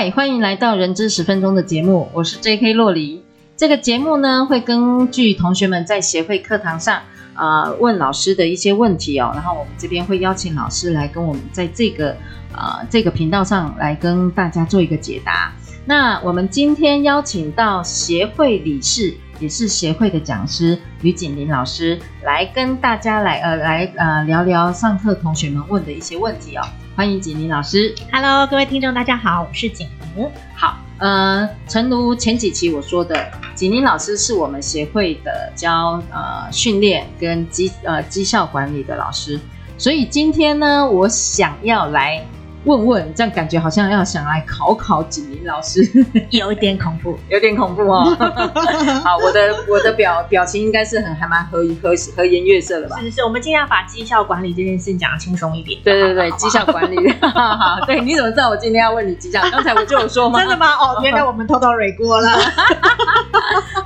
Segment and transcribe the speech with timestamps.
[0.00, 2.72] 嗨，欢迎来到人资十分钟的节目，我是 J.K.
[2.72, 3.22] 洛黎。
[3.54, 7.02] 这个节目呢，会根据同学们在协会课堂上
[7.34, 12.16] 啊、呃、问老师的一些问题哦，然后我们这边会邀请老师来跟我们在这个
[12.54, 15.52] 啊、这个频道上来跟大家做一个解答。
[15.84, 26.62] 那我们今天邀请到协会理事，也是协会的讲师吕锦林老师，来跟大家来呃来呃聊聊上课同学们问的一些问题哦。
[27.00, 30.30] 欢迎锦宁老师，Hello，各位听众，大家好，我是锦宁。
[30.54, 39.40] 好，呃，诚如前几期我说的，锦宁老师是我们协会的教呃训练跟绩呃绩效管理的老师，
[39.78, 42.22] 所以今天呢，我想要来。
[42.64, 45.80] 问问，这样感觉好像要想来考考锦麟老师，
[46.30, 48.04] 有一点恐怖，有点恐怖哦。
[49.02, 52.96] 好，我的我的表表情应该是很还蛮和和和颜悦色的吧？
[53.00, 55.80] 是是是，我们尽量把绩效管理这件事情讲得轻松一点。
[55.82, 56.96] 对对对，绩效管理。
[57.22, 59.40] 好，对，你怎么知道我今天要问你绩效？
[59.50, 60.38] 刚才我就有说吗？
[60.40, 60.66] 真的吗？
[60.74, 62.28] 哦，原来我们偷偷蕊过了。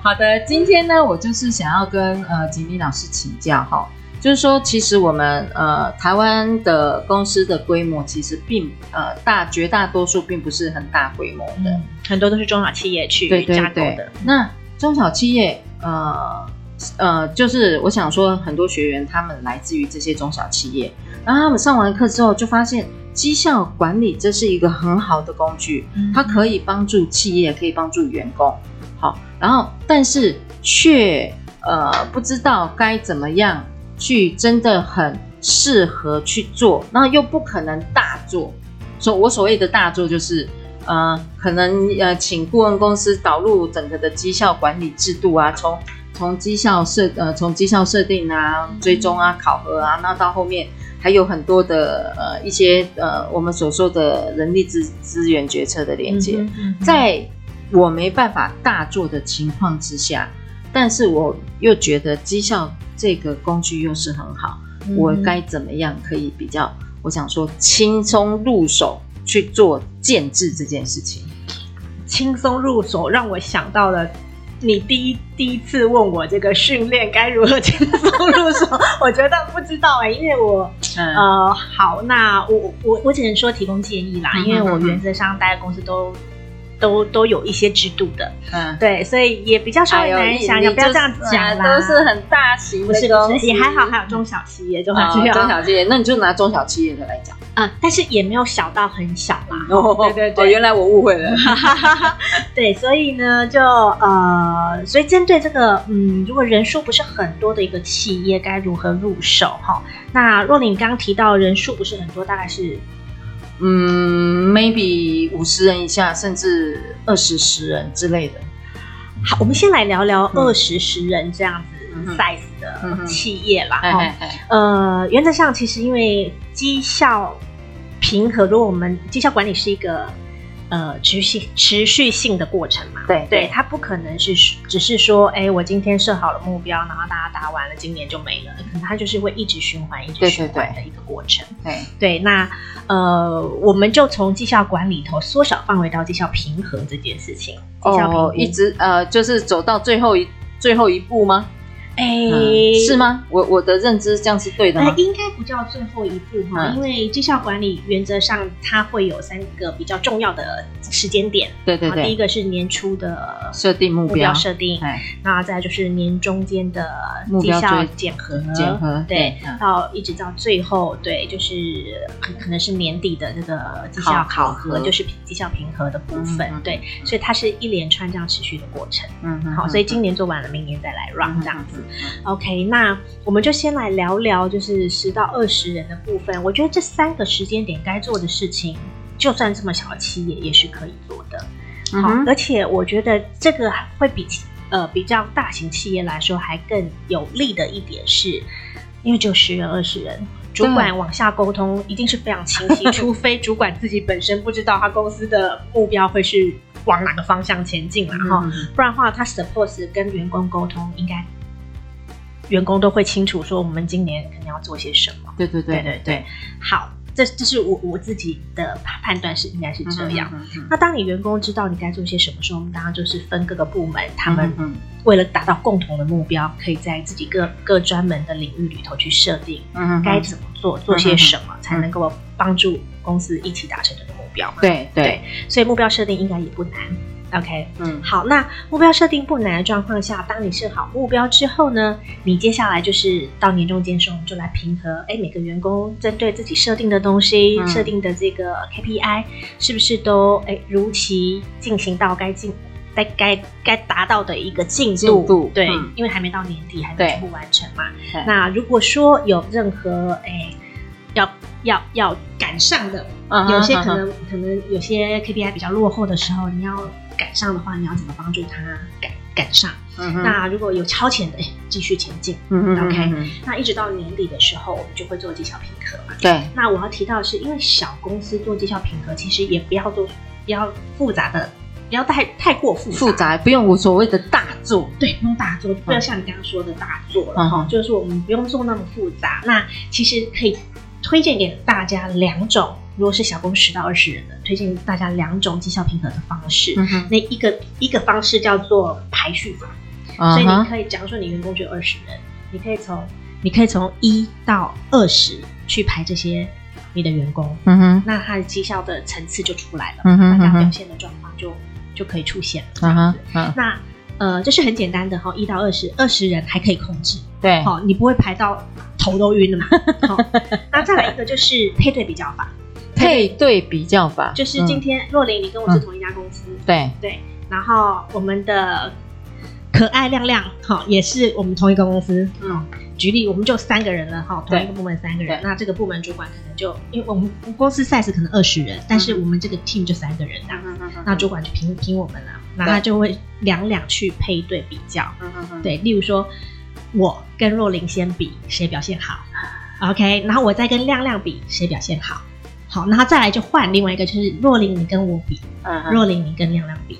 [0.02, 3.88] 好的，今天呢，我就是想要跟呃锦麟老师请教哈。
[4.24, 13.72] 就是说，其实我们呃台湾的公司的规模其实并呃大绝大多数并不是很大规模的，嗯，很多都是中小企业去架构的。
[13.74, 14.06] 对对对。
[14.24, 16.46] 那中小企业呃
[16.96, 20.90] 呃，就是我想说，很多学员他们来自于这些中小企业，
[21.26, 28.56] 然后他们上完课之后就发现绩效管理这是一个很好的工具，它可以帮助企业，可以帮助员工。
[28.98, 31.30] 好，然后但是却
[31.66, 33.62] 呃不知道该怎么样。
[34.04, 38.52] 去真的很适合去做，那又不可能大做。
[38.98, 40.46] 所我所谓的大做，就是
[40.84, 45.78] 呃，可能呃，请顾问公司导入整个的绩效管理制度啊，从
[46.12, 50.68] 从绩效设呃，从绩效设定啊、追踪啊、考核啊，那到后面
[51.00, 56.46] 还有很多的呃一些呃，我们所说的人力资资源决策的连接，
[56.82, 57.26] 在
[57.72, 60.28] 我没办法大做的情况之下，
[60.74, 62.70] 但是我又觉得绩效。
[62.96, 66.72] 这个工具又是很好，嗯、我该怎么样可以比较？
[67.02, 71.22] 我想说轻松入手去做建制这件事情。
[72.06, 74.08] 轻松入手让我想到了
[74.60, 78.66] 你第一第一次问我这个训练该如何轻松入手，
[79.00, 86.12] 我觉得不知道哎、欸，因为我、嗯、呃好，那我我我只能说提供建议啦，嗯、因为我原则上大家公司都。
[86.78, 91.76] 都都有一些制度的，嗯，对，所以也比较稍微难想，想不要这样子讲啦？
[91.76, 92.94] 都是很大型的，不
[93.38, 101.30] 是也还好，还有中小企业，中小企业， 中小企业，那你就拿中小企业的来讲，嗯，但是也没有小到很小啦，哦， 对对对，原来我误会了，
[102.54, 109.58] 对，所以呢，就呃，所以针对这个，嗯，如果人数不是很多的一个企业，该如何入手？
[109.62, 112.78] 哈，那若你刚刚提到人数不是很多，大概是。
[113.60, 118.40] 嗯，maybe 五十人以下，甚至二十十人之类的。
[119.24, 123.80] 好，我们先来聊聊二十十人这样子 size 的企业啦。
[123.82, 124.30] 嗯、嗯，
[125.02, 127.38] 呃，原则上其实因为绩效
[128.00, 130.06] 平和，如果我们绩效管理是一个。
[130.74, 134.34] 呃，持续持续性的过程嘛，对对，它不可能是
[134.66, 141.46] 只是说，哎，我今天设好了目标，然后大家达完了，今年就没了，可能它就是会一直循环，一直循环的一个过程。
[141.62, 141.78] 对。
[142.00, 142.50] 对，那
[142.88, 150.26] 呃，我们就从绩效管理头缩小范围到绩效平衡这件事情，绩效一直呃，就是走到最后一
[150.58, 151.46] 最后一步吗？
[151.96, 153.24] 哎、嗯，是吗？
[153.30, 154.92] 我我的认知这样是对的吗？
[154.96, 161.50] 应该不叫最后一步哈，嗯、因为绩效管理原则上它会有三个比较重要的时间点。
[161.64, 164.80] 对对对，第一个是年初的设定目标设定，
[165.22, 166.90] 那再就是年中间的
[167.40, 171.54] 绩效检核检核，对，嗯、到一直到最后，对，就是
[172.20, 176.50] 很可能是年底的那个绩效考核，就是绩效评核的部分。
[176.52, 179.08] 嗯、对，所以它是一连串这样持续的过程。
[179.22, 181.82] 嗯，好，所以今年做完了，明年再来 run 这样子。
[182.24, 186.42] OK，那我们就先来聊聊，就是十到二十人的部分。
[186.42, 188.76] 我觉得这三个时间点该做的事情，
[189.18, 191.44] 就算这么小的企业也是可以做的。
[192.00, 194.26] 好，而且我觉得这个会比
[194.70, 198.42] 呃比较大型企业来说还更有利的一点是，
[199.02, 206.52] 因为就十人二十人，主管往下沟通一定是非常清晰， 除非主管自己本身不知道他公司的目标会是
[206.86, 211.24] 往哪个方向前进了哈，不然的话他 suppose 跟员工沟通应该。
[212.48, 215.32] 员工都会清楚说，我们今年肯定要做些什么。
[215.36, 216.24] 对对对对对对。
[216.60, 220.32] 好，这这是我我自己的判断是应该是这样。
[220.70, 224.52] 那当你员工知道你该做些什么时候，我们当然就是分各个部门，他们
[225.04, 229.62] 为了达到共同的目标，可以在自己各各专门的领域里头去设定，
[230.04, 234.52] 该怎么做，做些什么才能够帮助公司一起达成这个目标。
[234.60, 236.80] 对对，所以目标设定应该也不难。
[237.34, 249.24] OK，嗯，好，那目标设定不难的状况下，当你设好目标之后呢，你接下来就是到年终结束，我们就来平和，哎，每个员工针对自己设定的东西，设、嗯、定的这个 KPI
[249.58, 252.54] 是不是都哎如期进行到该进
[252.94, 254.96] 该该该达到的一个进度？
[254.96, 257.84] 进度对、嗯，因为还没到年底，还没全部完成嘛。
[258.26, 260.50] 那如果说有任何哎
[261.14, 261.28] 要
[261.64, 266.72] 要要赶上的、嗯，有些可能、嗯、可能有些 KPI 比较落后的时候，你要。
[267.16, 268.56] 赶上的话，你要怎么帮助他
[269.00, 270.22] 赶赶上、嗯？
[270.22, 271.38] 那如果有超前的，
[271.68, 272.36] 继续前进。
[272.50, 276.14] 嗯 OK，嗯那一直到年底的时候，我们就会做绩效评核嘛。
[276.20, 276.42] 对。
[276.54, 280.06] 那我要提到的是，因为小公司做绩效评核，其实也不要做
[280.46, 281.50] 比较复杂的，
[281.88, 284.90] 不要太太过复杂，复杂不用我所谓的大做。
[284.98, 287.68] 对，不用大做，不要像你刚刚说的大做了哈、嗯。
[287.68, 289.42] 就是说，我们不用做那么复杂。
[289.44, 290.56] 那其实可以
[291.02, 292.76] 推荐给大家两种。
[292.96, 296.74] 如果是小公司十到二十人的，推荐大家两种绩效评核的方式。
[296.76, 299.66] 嗯、那一个一个方式叫做排序法，
[300.18, 302.16] 嗯、所以你可以，假如说你员工只有二十人，
[302.52, 303.04] 你可以从
[303.42, 306.48] 你可以从一到二十去排这些
[306.92, 311.52] 你的员工，嗯哼，那他的绩效的层次就出来了，嗯哼，大家表现的状况就
[311.94, 313.18] 就可以出现了，这样子。
[313.34, 313.78] 嗯、那
[314.18, 318.64] 呃，这是很简单的哈，一到二十，二十人还可以控制，对，好，你不会排到
[318.96, 319.66] 头都晕了嘛？
[320.06, 320.16] 好，
[320.70, 322.48] 那再来一个就是配对比较法。
[322.94, 326.90] 配对比较法就是今天若琳，你跟我是同一家公司，嗯、对。
[327.00, 327.20] 对，
[327.50, 328.92] 然后我们的
[329.72, 332.64] 可爱亮亮，好，也是我们同一个公司，嗯，
[332.96, 340.62] 举例，我们就三个人了，哈，同一个部门三个人，那这个部门主管可能就因为我们公司 size 可能二十人，但是我们这个 team 就三个人这样。
[340.62, 340.68] 子，
[341.04, 345.04] 那主管就评评我们了，那他就会两两去配对比较，
[345.62, 346.26] 对，例如说
[346.92, 349.18] 我跟若琳先比谁表现好
[349.90, 352.22] ，OK，然后我再跟亮亮比谁表现好。
[352.74, 356.98] 好，然后再来就换另外一个，就是若琳你跟我比，嗯，若琳你跟亮亮比，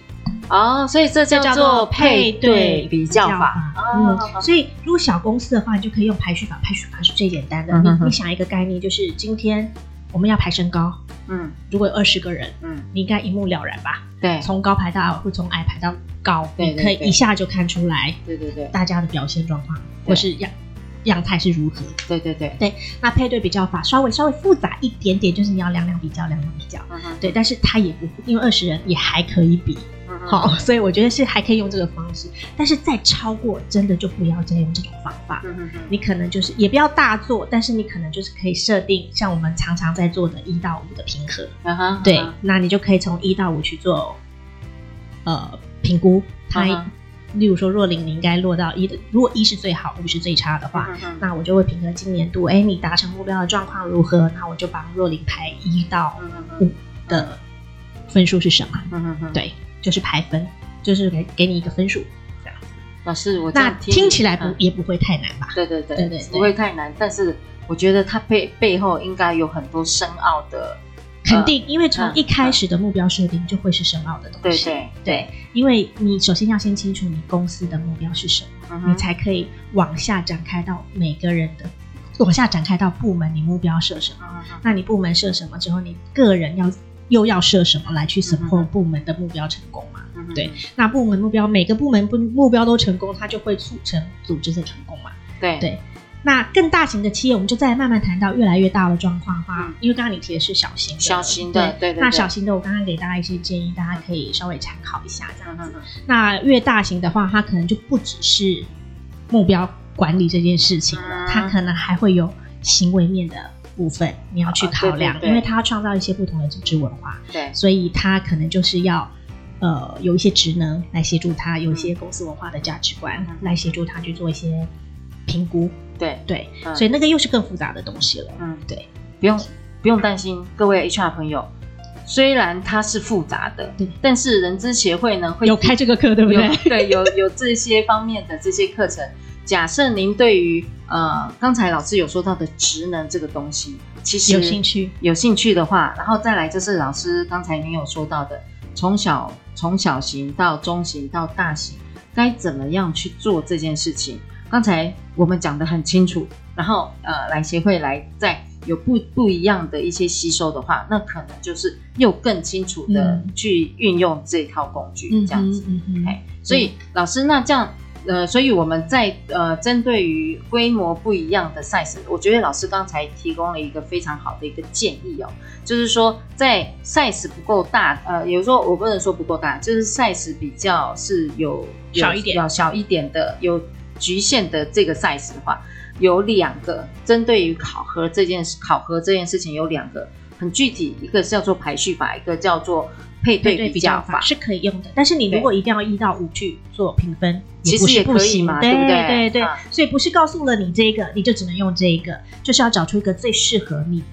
[0.49, 7.73] 哦，所以这叫做配对比较法，嗯，所以如果小公司的话，你就可以用排序法，排序法是最简单的。
[7.73, 9.69] 嗯、你你想一个概念，就是今天
[10.13, 10.95] 我们要排身高，
[11.27, 14.01] 嗯，如果有二十个人，嗯，你应该一目了然吧？
[14.21, 15.93] 对，从高排到矮，或从矮排到
[16.23, 20.49] 高，对，你可以一下就看出来，对对对，大家的表现状况，或是样。
[21.05, 21.83] 样态是如何？
[22.09, 26.79] 对对对对，那配对比较法稍微稍微复杂一点点，就是你要两两比较，两两比较。
[26.91, 27.01] 嗯。
[27.21, 29.79] 对，但是它也不因为二十人也还可以比。
[30.27, 35.43] 好，所以我觉得是还可以用这个方式，但是再超过真的就不要再用这种方法。
[35.45, 35.81] 嗯哼哼。
[35.91, 41.47] 你可能就是也不要大做，但是你可能就是可以设定像我们常常在做的一到五的平和。
[41.65, 42.03] 嗯哼。
[42.03, 44.17] 对，那你就可以从一到五去做
[45.25, 46.87] 呃评估它。
[47.35, 54.31] 嗯例如说，若琳，你应该落到一的，如果一是最好，五是最差的话，嗯、那我就会评核今年度，哎，你达成目标的状况如何？
[54.37, 56.19] 那我就帮若琳排一到
[56.61, 56.71] 五
[57.09, 57.39] 的
[58.09, 58.81] 分数是什么？
[58.93, 60.47] 嗯嗯嗯，对，就是排分，
[60.83, 62.05] 就是给给你一个分数
[62.45, 62.57] 这样。
[63.05, 65.49] 老师，我那听起来不、嗯、也不会太难吧？
[65.55, 67.37] 对对对对对，不会太难，但是
[67.67, 70.77] 我觉得它背背后应该有很多深奥的。
[71.35, 74.65] 肯定，因为从一开始的目标设定就会是深奥的东西。
[74.65, 81.65] 对对对，因为你首先要先清楚你公司的目标是什么，嗯，你才可以往下展开到每个人的，
[82.19, 84.27] 往下展开到部门，你目标设什么？
[84.51, 86.71] 嗯，那你部门设什么之后，你个人要
[87.09, 90.01] 又要设什么来去 support 部门的目标成功嘛？
[90.15, 95.11] 嗯，对，那部门目标每个部门不目标都成功，它就会促成组织的成功嘛？
[95.41, 95.79] 对对。
[96.27, 102.01] 那更大型的企业，我们就再慢慢谈到越来越大的状况的话，嗯，因为刚刚你提的是小型的，小型的，对对，对，对。
[102.01, 105.75] 那小型的，我刚刚给大家一些建议，大家可以稍微参考一下，这样子。
[106.07, 108.65] 那越大型的话，它可能就不只是
[109.29, 113.37] 目标管理这件事情了，嗯，它可能还会有行为面的
[113.77, 119.07] 部分，你要去考量，哦，对对对，因为它要创造一些不同的组织文化，对，所以它可能就是要
[119.61, 124.67] 呃有一些职能来协助他，有一些公司文化的价值观，嗯，来协助他去做一些
[125.27, 125.71] 评估。
[125.99, 128.33] 对对、嗯，所以那个又是更复杂的东西了。
[128.41, 128.89] 嗯，对，
[129.21, 129.41] 不用
[129.83, 131.47] 不用担心，各位 HR 朋友，
[132.07, 136.49] 虽然它是复杂的，对，但是人资协会呢会有开这个课，对不对？
[136.65, 139.05] 对，有有这些方面的这些课程，
[139.45, 148.41] 假设您对于呃刚才老师有说到的职能这个东西，其实有兴趣，有兴趣的话，然后再来就是老师刚才您有说到的，
[148.75, 151.79] 从小从小型到中型到大型，
[152.15, 154.19] 该怎么样去做这件事情？
[154.55, 165.65] 刚才我们讲的很清楚，然后呃来协会来再有不不一样的一些吸收的话，那可能就是又更清楚的去运用这套工具，嗯、这样子。
[165.67, 166.05] 嗯嗯。
[166.07, 167.69] 哎，所以老师，那这样。
[168.07, 175.29] 呃，所以我们在呃针对于规模不一样的 size，我觉得老师刚才提供了一个非常好的一个建议哦，
[175.65, 183.59] 就是说在 size 不够大，呃，有时候我不能说不够大，就是 size 比较是有，有小一点，要小一点的有
[183.99, 185.61] 局限的这个 size 的话，
[185.99, 190.09] 有两个针对于考核这件事，考核这件事情有两个
[190.39, 192.91] 很具体，一个叫做排序法，一个叫做。
[193.25, 198.89] 配对比较法是可以用的，但是你如果一定要一到五去做评分，其实也可以嘛，对不对？
[198.89, 204.05] 对对对，啊、所以不是告诉了你这个，你就只能用这一个，就是要找出一个最适合你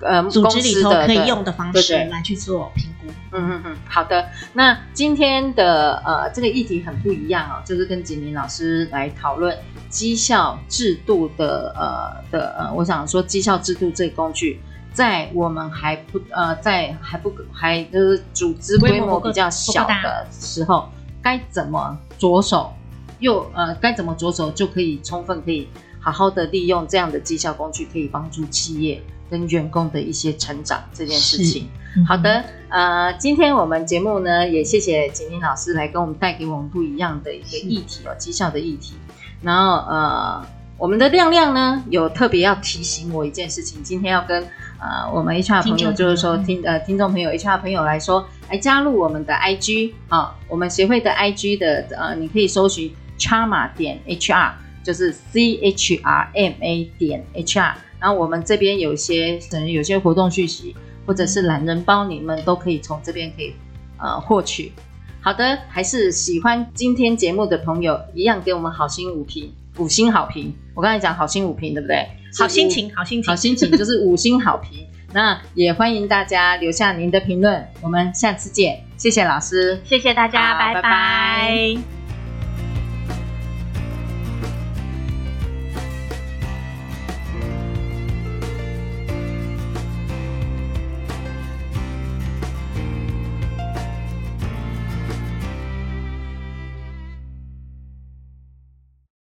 [0.00, 3.08] 呃组织里头可以用的方式来去做评估。
[3.32, 4.28] 嗯嗯嗯，好的。
[4.52, 9.56] 那今天的呃这个议题很不一样哦，就是跟景林老师来讨论
[9.88, 14.60] 绩效制度的呃的呃，我想说绩效制度这个工具。
[14.90, 20.88] 在我们还不呃，在还不还就是组织规模比较小的时候，
[21.22, 22.72] 该怎么着手？
[23.20, 25.68] 又呃，该怎么着手就可以充分可以
[26.00, 31.68] 好好的利用这样的绩效工具，可以帮助企业跟员工的一些成长这件事情。
[31.96, 38.94] 嗯、好的，呃，今天我们节目呢，也谢谢景宁老师来跟我们带给我们不一样的一个议题哦，绩效的议题。
[39.42, 40.46] 然后呃。
[40.80, 44.40] 我们的亮亮呢，有特别要提醒我一件事情，今天要跟
[44.78, 54.52] 呃我们 HR 朋友，就是说听呃听众朋友 HR 朋友来说，来加入我们的 IG 啊、哦，我们协会的 IG 的呃，你可以搜寻 Charma 点 HR，
[54.88, 63.52] 就是 C H R M A 点 HR，然后我们这边有一些等于有些活动讯息或者是懒人包，你们都可以从这边可以
[63.98, 64.72] 呃获取。
[65.20, 69.52] 好的，还是喜欢今天节目的朋友，一样给我们好心五评。
[69.76, 72.08] 五星好评，我刚才讲好心五评，对不对？
[72.38, 74.86] 好心情，好心情，好心情就是五星好评。
[75.12, 80.80] 那也欢迎大家留下您的评论，我们下次见，谢谢老师，谢谢大家，拜拜。
[80.80, 81.97] 拜拜。